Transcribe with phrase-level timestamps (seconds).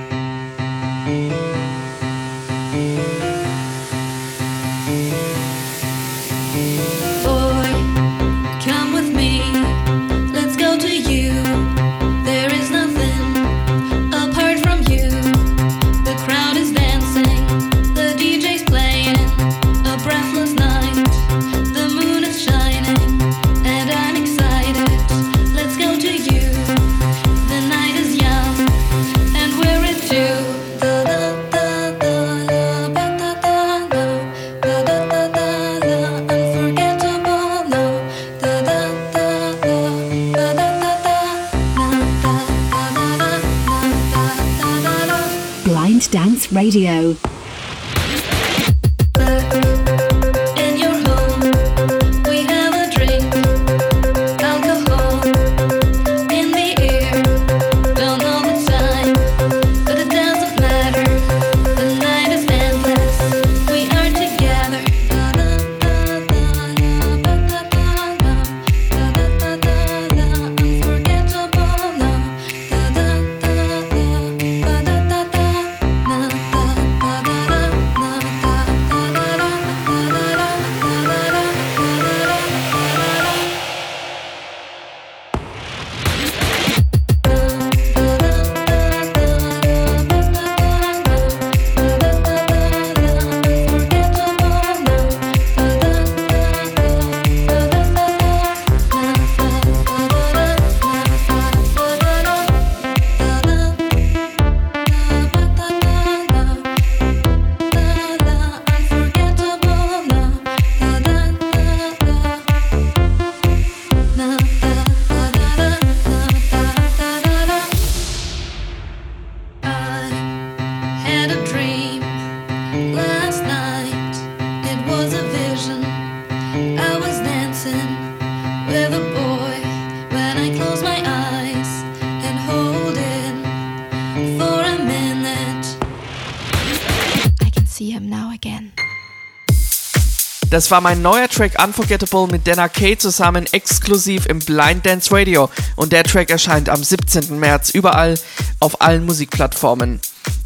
[140.54, 145.50] Das war mein neuer Track Unforgettable mit Dana Kay zusammen exklusiv im Blind Dance Radio
[145.74, 147.40] und der Track erscheint am 17.
[147.40, 148.14] März überall
[148.60, 149.98] auf allen Musikplattformen.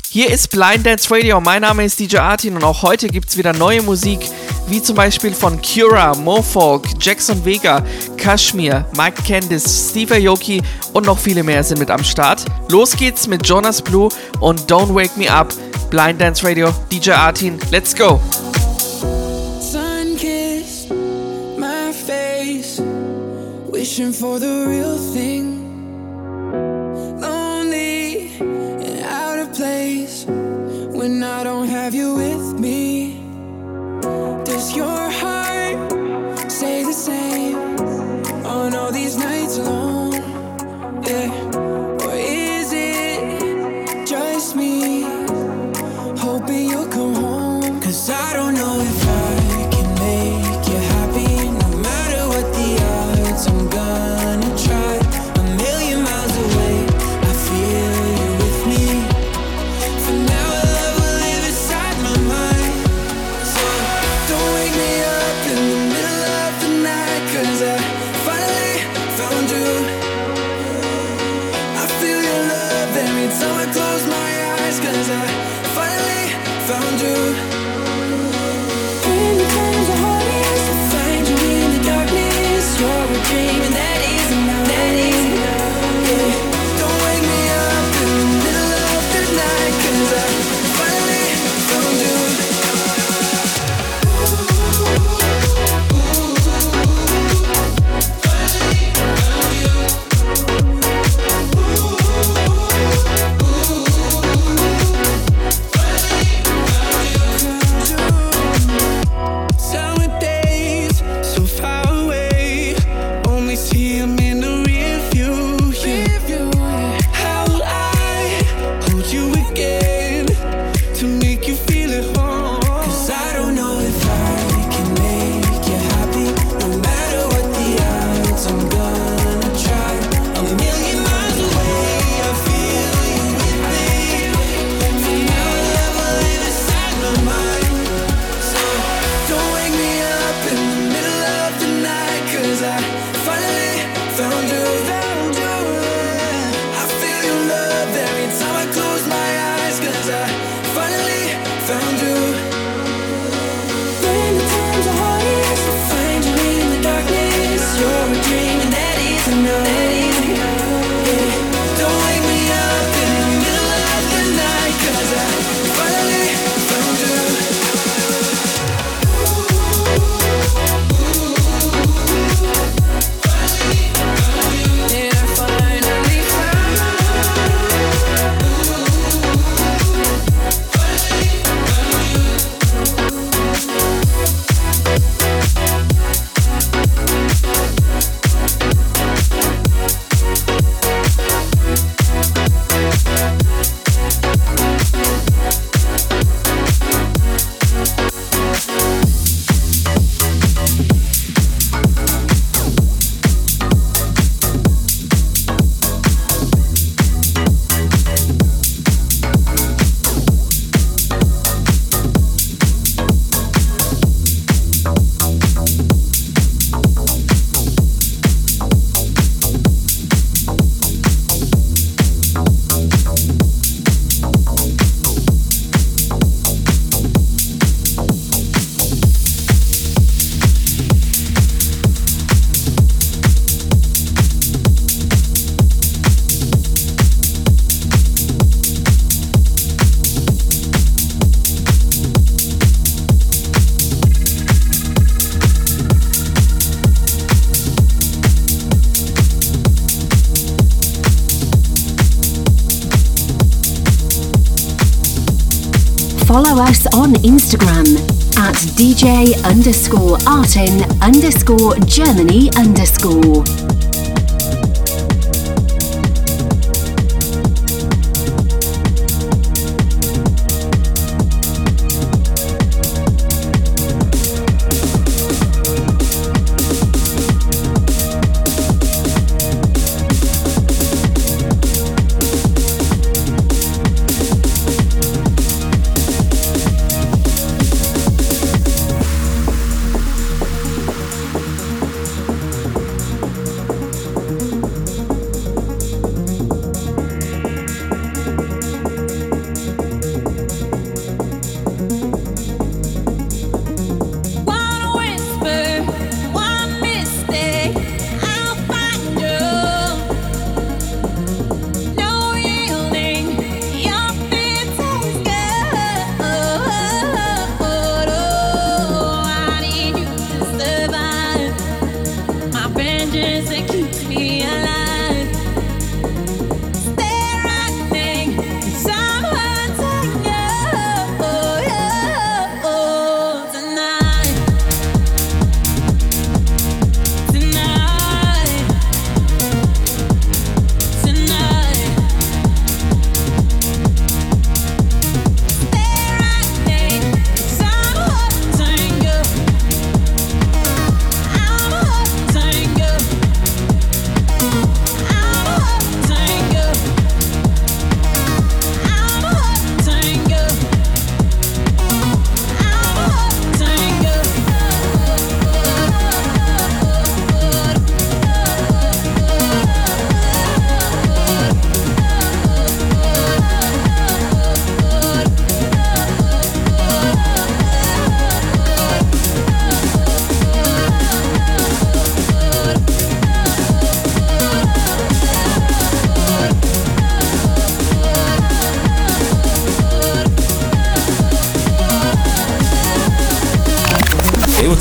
[0.09, 3.37] Hier ist Blind Dance Radio, mein Name ist DJ Artin und auch heute gibt es
[3.37, 4.21] wieder neue Musik,
[4.69, 7.85] wie zum Beispiel von Cura, Mofolk, Jackson Vega,
[8.17, 10.63] Kashmir, Mike Candice, Steve Aoki
[10.95, 12.47] und noch viele mehr sind mit am Start.
[12.71, 14.09] Los geht's mit Jonas Blue
[14.41, 15.53] und Don't Wake Me Up.
[15.91, 18.19] Blind Dance Radio, DJ Artin, let's go!
[23.99, 25.45] searching for the real thing.
[27.21, 30.25] Lonely and out of place
[30.95, 33.15] when I don't have you with me.
[34.45, 35.91] Does your heart
[36.51, 37.57] say the same
[38.47, 39.88] on all these nights long?
[150.11, 150.21] I
[150.73, 152.08] finally found you.
[257.09, 257.89] on Instagram
[258.39, 263.45] at DJ underscore Artin underscore Germany underscore.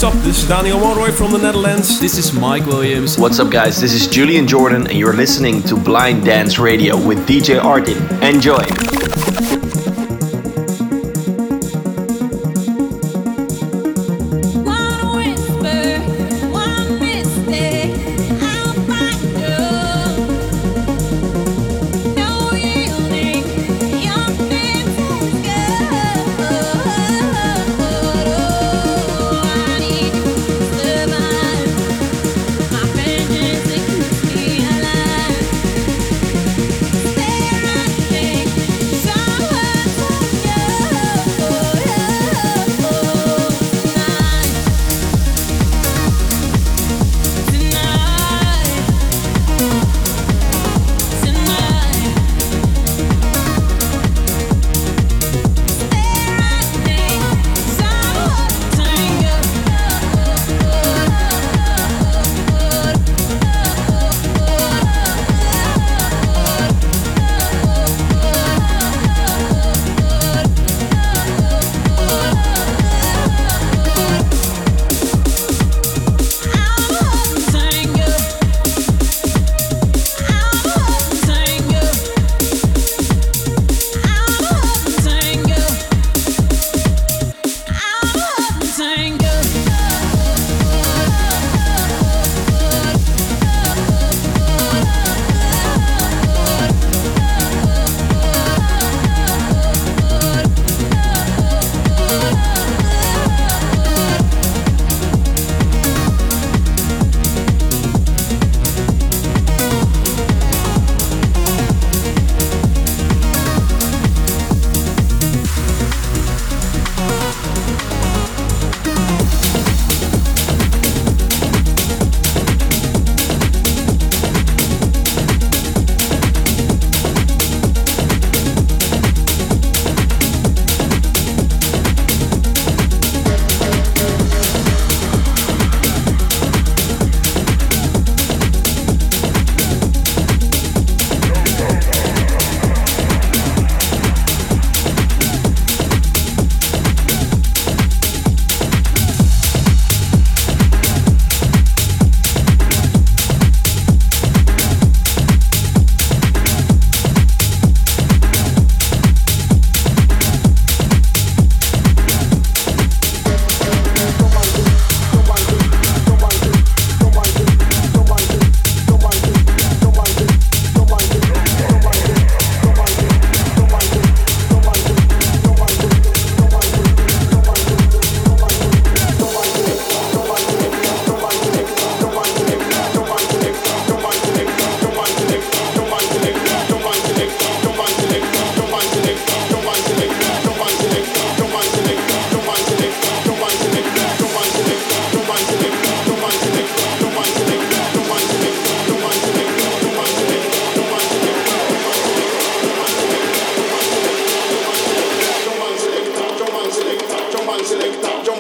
[0.08, 0.14] up?
[0.24, 2.00] This is Daniel Monroy from the Netherlands.
[2.00, 3.18] This is Mike Williams.
[3.18, 3.80] What's up, guys?
[3.82, 7.98] This is Julian Jordan, and you're listening to Blind Dance Radio with DJ Artin.
[8.24, 8.66] Enjoy.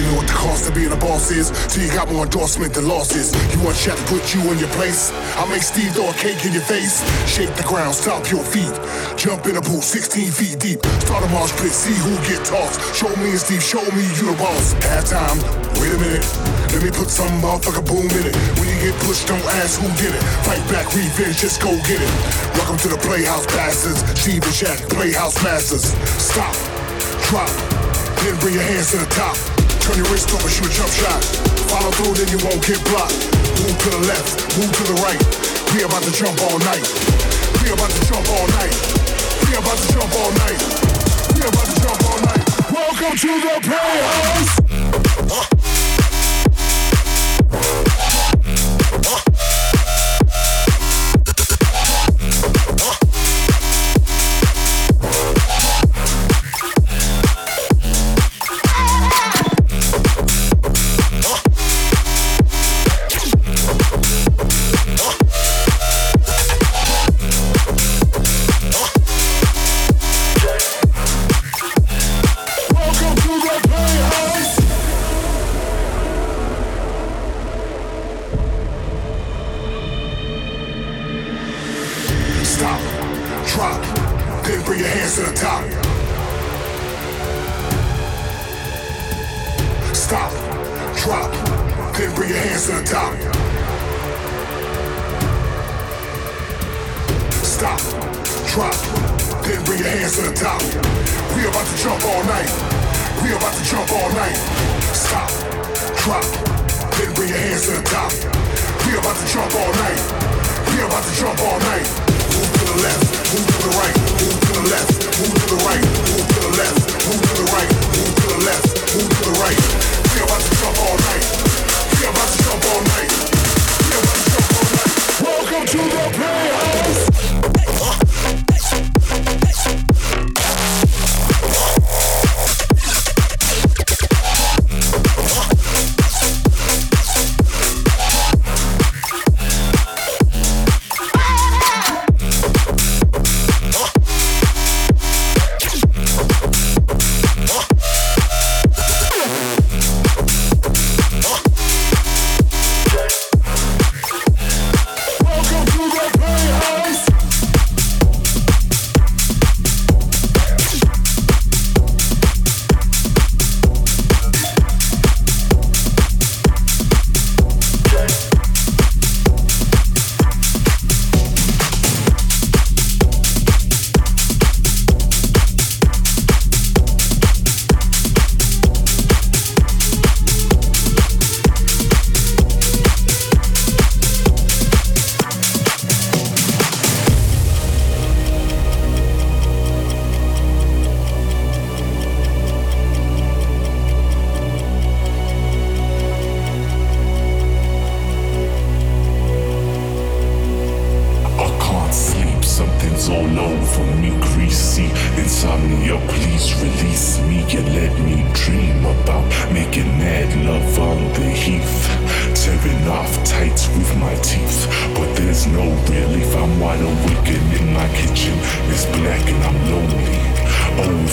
[0.00, 1.52] You know what the cost of being a boss is.
[1.68, 3.36] Till you got more endorsement than losses.
[3.52, 5.12] You want Shaq to put you in your place?
[5.36, 7.04] i make Steve throw a cake in your face.
[7.28, 8.72] Shake the ground, stop your feet.
[9.20, 10.80] Jump in a pool 16 feet deep.
[11.04, 12.80] Start a marsh pit, see who get tossed.
[12.96, 14.72] Show me and Steve, show me you the boss.
[14.88, 15.36] Half time,
[15.76, 16.24] wait a minute.
[16.72, 18.36] Let me put some motherfucker boom in it.
[18.56, 20.22] When you get pushed, don't ask who did it.
[20.48, 22.12] Fight back, revenge, just go get it.
[22.56, 24.00] Welcome to the Playhouse Bastards.
[24.16, 25.92] Steve and Shaq, Playhouse Masters.
[26.16, 26.56] Stop,
[27.28, 27.52] drop,
[28.24, 29.36] then bring your hands to the top
[29.90, 31.20] on your wrist covers shoot a jump shot.
[31.70, 33.14] Follow through, then you won't get blocked.
[33.62, 35.18] Move to the left, move to the right.
[35.74, 36.86] We about to jump all night.
[37.62, 38.74] We about to jump all night.
[39.46, 40.60] We about to jump all night.
[41.34, 42.46] We about to jump all night.
[42.70, 44.69] Welcome to the playhouse.
[109.52, 110.00] jump all night.
[110.70, 111.59] We about to jump all night.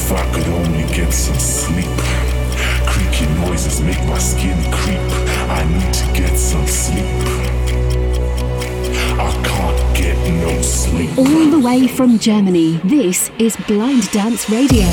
[0.10, 2.00] If I could only get some sleep.
[2.88, 5.02] Creaky noises make my skin creep.
[5.50, 7.04] I need to get some sleep.
[9.20, 11.10] I can't get no sleep.
[11.18, 14.86] All the way from Germany, this is Blind Dance Radio.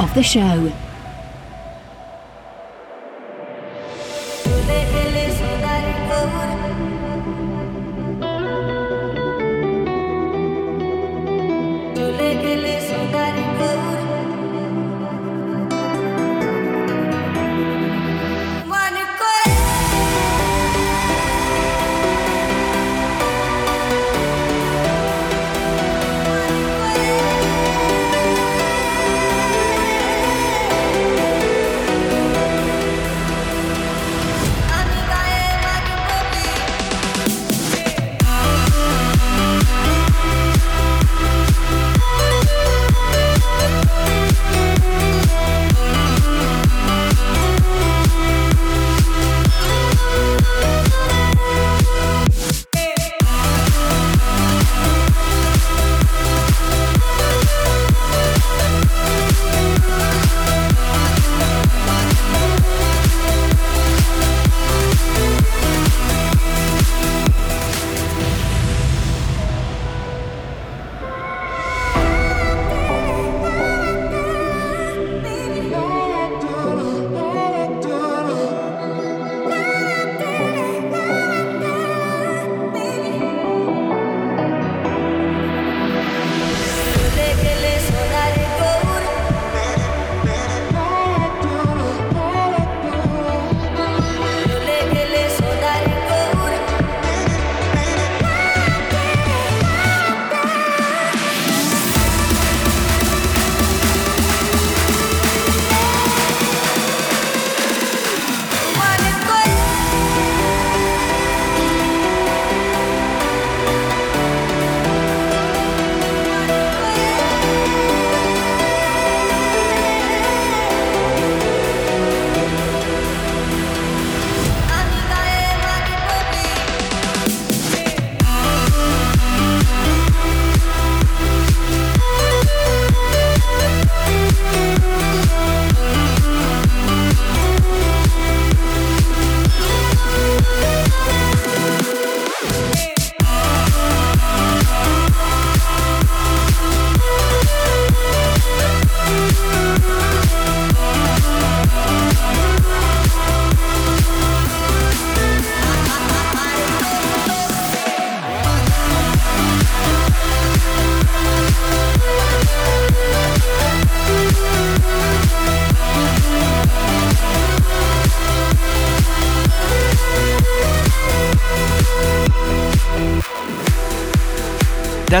[0.00, 0.72] of the show.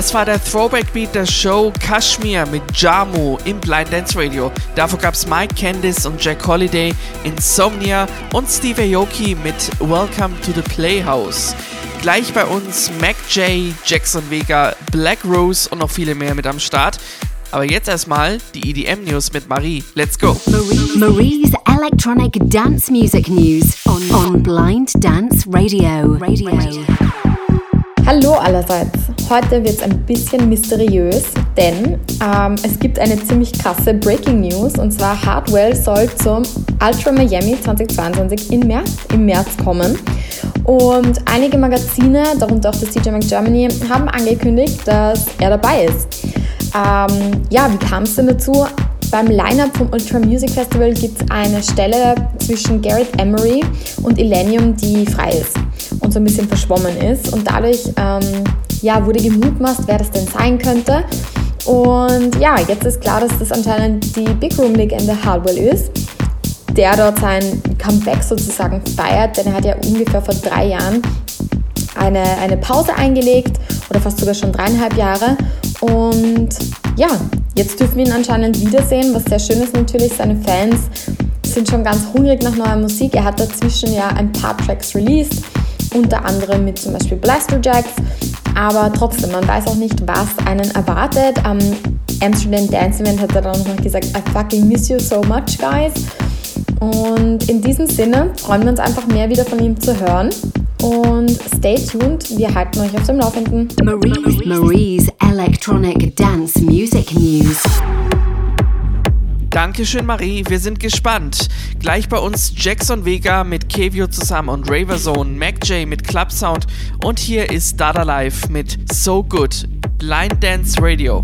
[0.00, 4.50] Das war der Throwback Beat der Show Kashmir mit Jamu im Blind Dance Radio.
[4.74, 10.52] Davor gab es Mike Candice und Jack Holiday, Insomnia und Steve Aoki mit Welcome to
[10.54, 11.54] the Playhouse.
[12.00, 13.44] Gleich bei uns Mac J,
[13.84, 16.98] Jackson Vega, Black Rose und noch viele mehr mit am Start.
[17.50, 19.84] Aber jetzt erstmal die EDM News mit Marie.
[19.96, 20.34] Let's go.
[20.46, 26.14] Marie's, Marie's Electronic Dance Music News on, on Blind Dance Radio.
[26.18, 26.52] Radio.
[26.54, 26.84] Radio.
[28.12, 28.90] Hallo allerseits.
[29.30, 34.76] Heute wird es ein bisschen mysteriös, denn ähm, es gibt eine ziemlich krasse Breaking News
[34.80, 36.42] und zwar Hardwell soll zum
[36.84, 39.96] Ultra Miami 2022 im März, im März kommen.
[40.64, 46.24] Und einige Magazine, darunter auch das DJ Mag Germany, haben angekündigt, dass er dabei ist.
[46.74, 48.66] Ähm, ja, wie kam es denn dazu?
[49.12, 53.64] Beim Line-Up vom Ultra Music Festival gibt es eine Stelle zwischen Garrett Emery
[54.02, 55.54] und Illenium, die frei ist
[56.00, 57.32] und so ein bisschen verschwommen ist.
[57.32, 58.44] Und dadurch ähm,
[58.82, 61.04] ja, wurde gemutmaßt, wer das denn sein könnte.
[61.66, 65.90] Und ja, jetzt ist klar, dass das anscheinend die Big Room Legende Hardwell ist,
[66.72, 71.02] der dort sein Comeback sozusagen feiert, denn er hat ja ungefähr vor drei Jahren
[71.98, 73.58] eine, eine Pause eingelegt
[73.90, 75.36] oder fast sogar schon dreieinhalb Jahre.
[75.80, 76.48] Und
[76.96, 77.08] ja,
[77.56, 80.12] jetzt dürfen wir ihn anscheinend wiedersehen, was sehr schön ist natürlich.
[80.16, 80.76] Seine Fans
[81.44, 83.14] sind schon ganz hungrig nach neuer Musik.
[83.14, 85.42] Er hat dazwischen ja ein paar Tracks released
[85.94, 87.90] unter anderem mit zum Beispiel Blasterjacks.
[88.54, 91.44] Aber trotzdem, man weiß auch nicht, was einen erwartet.
[91.44, 91.58] Am
[92.22, 95.92] Amsterdam Dance Event hat er dann nochmal gesagt, I fucking miss you so much, guys.
[96.80, 100.30] Und in diesem Sinne freuen wir uns einfach mehr wieder von ihm zu hören.
[100.82, 103.68] Und stay tuned, wir halten euch auf dem Laufenden.
[103.82, 107.60] Marie's, Marie's Electronic Dance Music News.
[109.50, 110.44] Dankeschön, Marie.
[110.48, 111.48] Wir sind gespannt.
[111.80, 116.66] Gleich bei uns Jackson Vega mit Kevio zusammen und Raverzone, MacJ mit Club Sound
[117.04, 119.66] und hier ist Dada Live mit So Good,
[119.98, 121.20] Blind Dance Radio.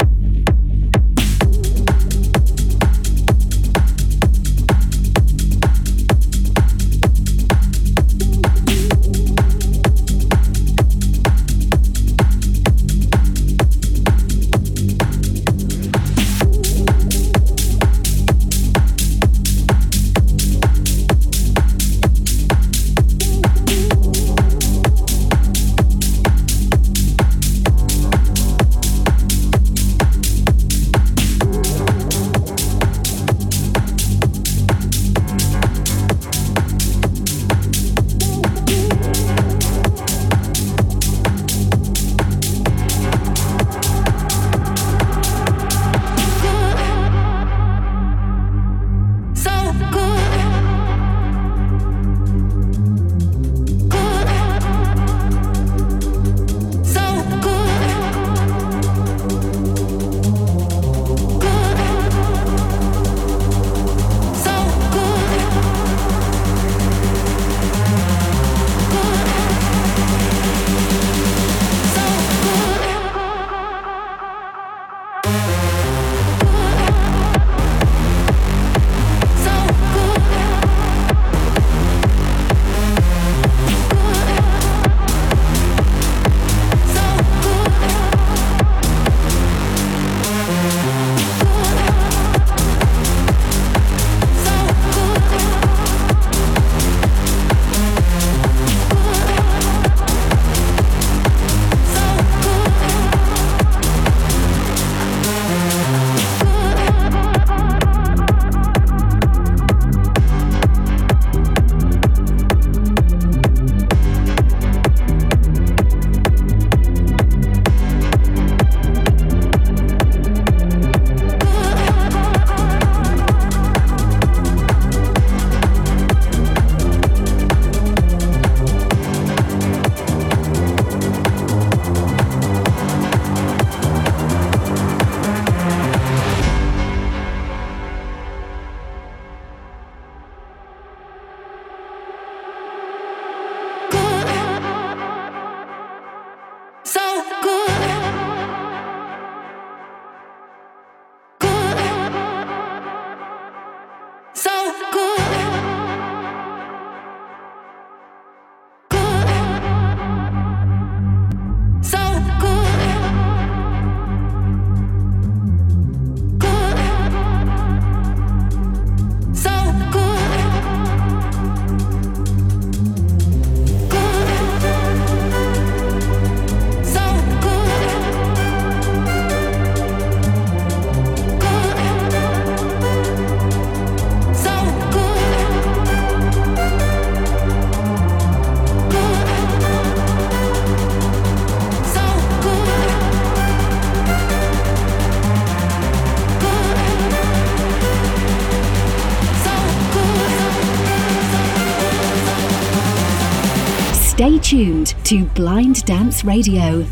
[204.17, 206.87] Stay tuned to Blind Dance Radio.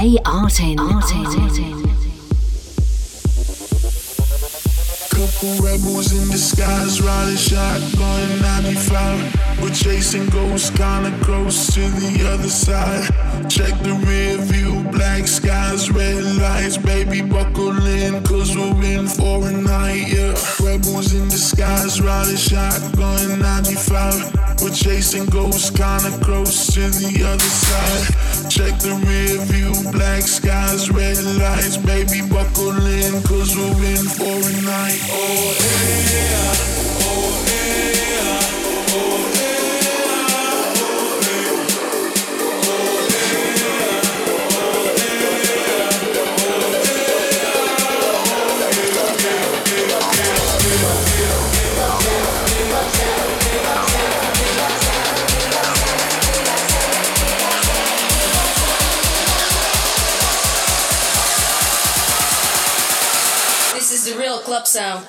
[0.00, 0.76] Jay Artin.
[0.78, 1.24] Artin.
[1.24, 1.70] Artin.
[6.22, 9.60] in disguise, riding shotgun 95.
[9.60, 13.10] We're chasing ghosts, kinda close to the other side.
[13.50, 16.78] Check the rear view, black skies, red lights.
[16.78, 20.32] Baby, buckle in, cause we're in for a night, yeah.
[21.12, 24.49] in disguise, riding shotgun 95.
[24.62, 28.50] We're chasing ghosts, kinda close to the other side.
[28.50, 31.78] Check the rear view, black skies, red lights.
[31.78, 35.00] Baby, buckle in, cause we're in for a night.
[35.10, 35.56] Oh,
[36.12, 37.44] yeah, oh,
[38.44, 38.49] yeah.
[64.06, 65.06] is the real club sound.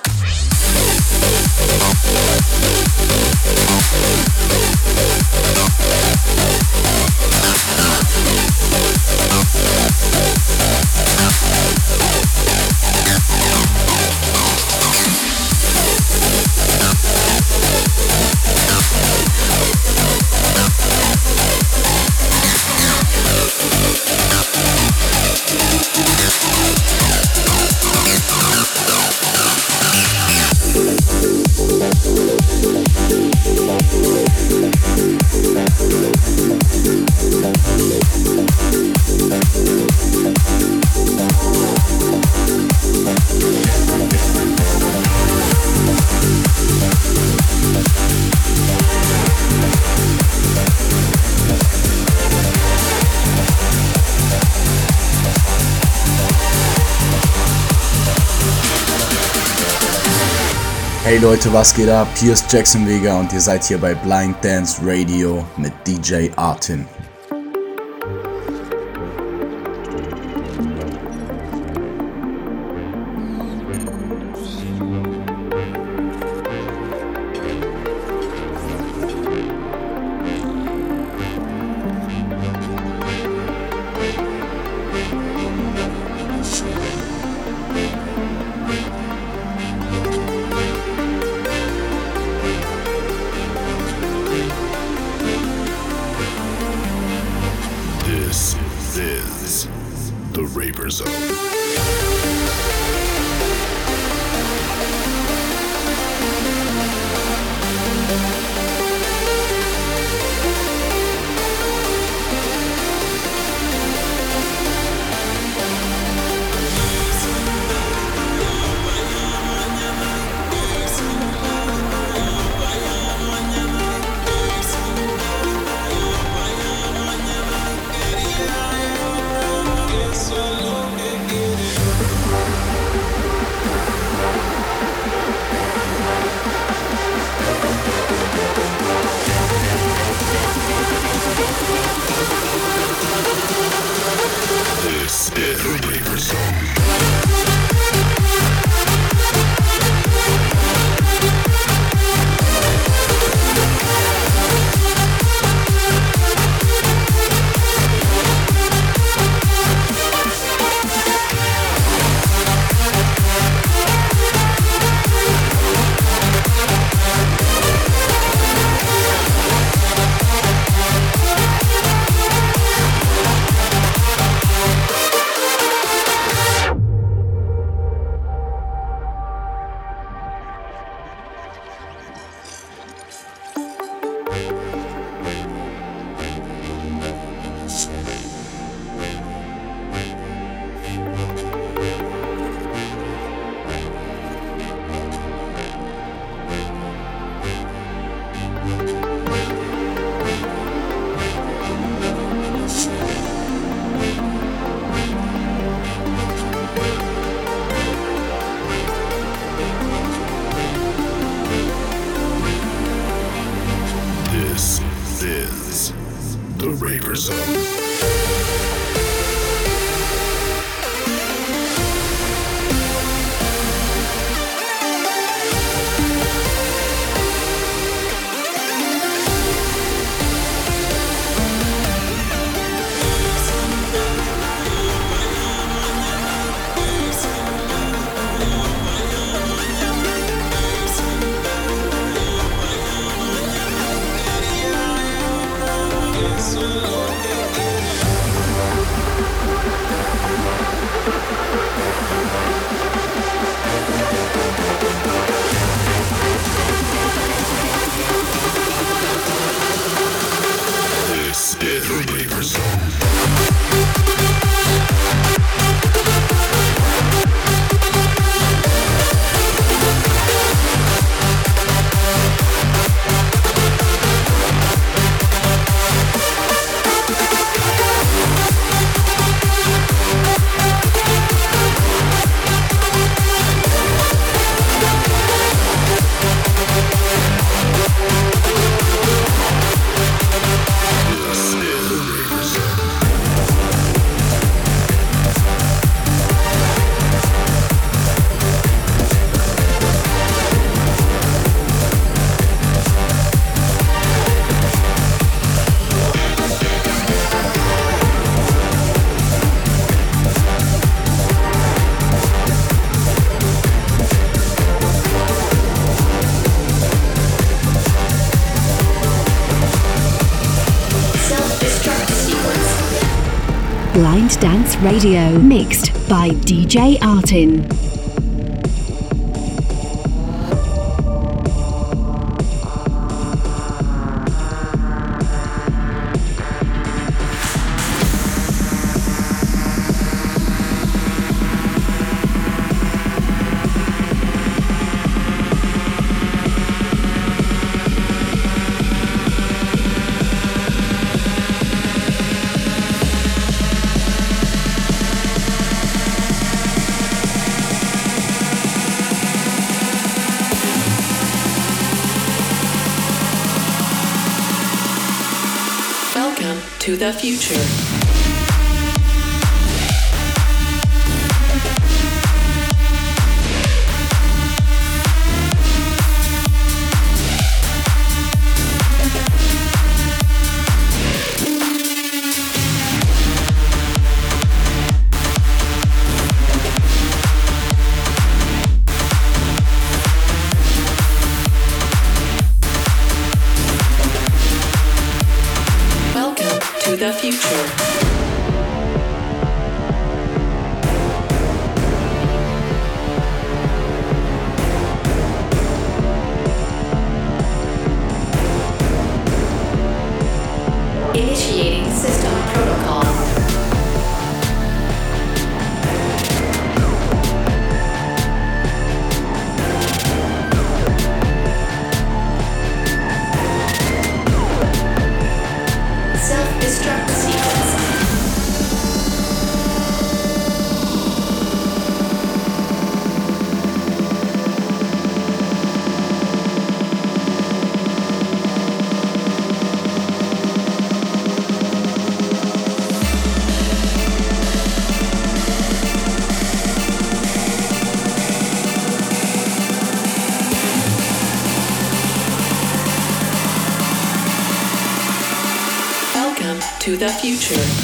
[61.04, 62.06] Hey Leute, was geht ab?
[62.16, 66.86] Hier ist Jackson Vega und ihr seid hier bei Blind Dance Radio mit DJ Artin.
[324.82, 327.62] Radio, mixed by DJ Artin.
[367.12, 367.91] future.
[397.02, 397.91] the future.
[457.22, 457.81] future.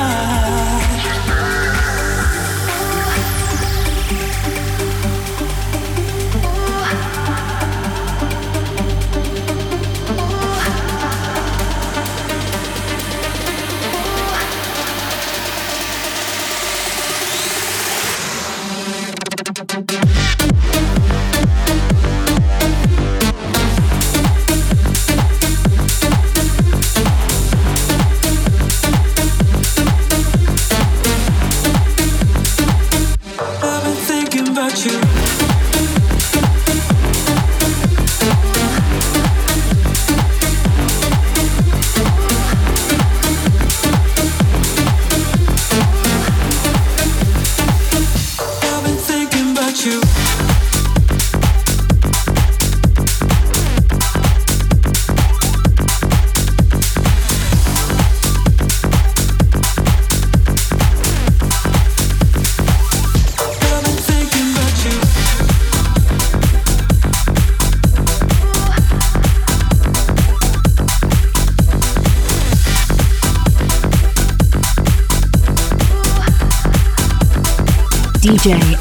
[78.43, 78.72] DJ.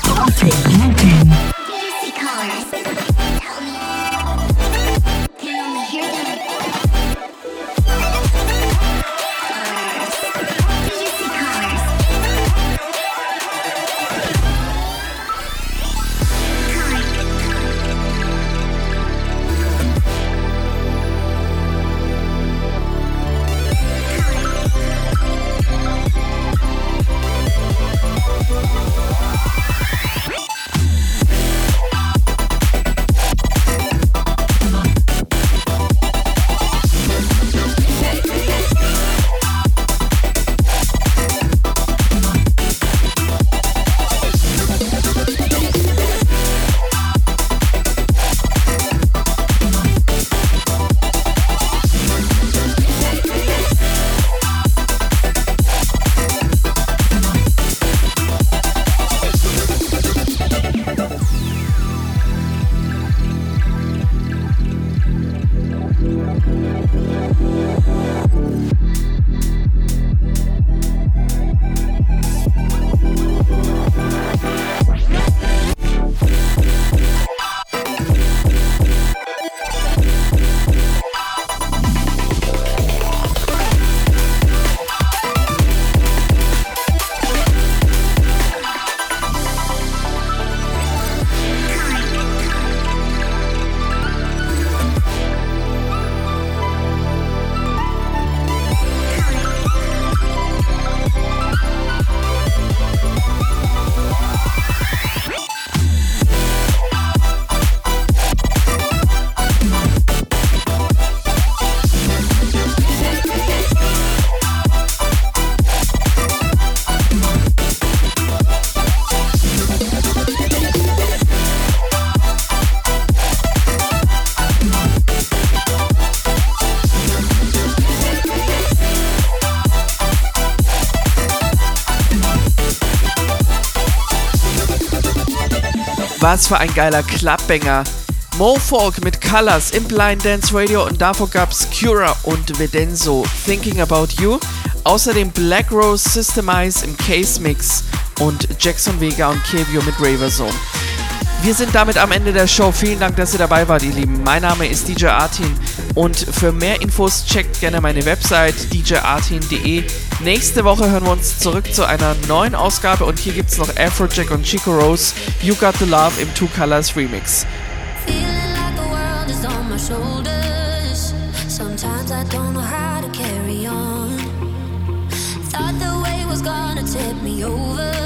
[136.33, 137.85] Was für ein geiler Clubbanger.
[138.39, 143.83] Mofolk mit Colors im Blind Dance Radio und davor gab es Cura und Vedenzo Thinking
[143.83, 144.39] About You.
[144.85, 147.85] Außerdem Black Rose Systemize im Case Mix
[148.21, 150.55] und Jackson Vega und Kevio mit Raverzone.
[151.43, 152.73] Wir sind damit am Ende der Show.
[152.73, 154.23] Vielen Dank, dass ihr dabei wart, ihr Lieben.
[154.25, 155.55] Mein Name ist DJ Artin
[155.97, 159.85] und für mehr Infos checkt gerne meine Website djartin.de.
[160.25, 163.69] Nächste Woche hören wir uns zurück zu einer neuen Ausgabe und hier gibt es noch
[163.77, 167.45] Afrojack und Chico Rose, You Got the Love im Two Colors Remix.
[177.45, 178.02] over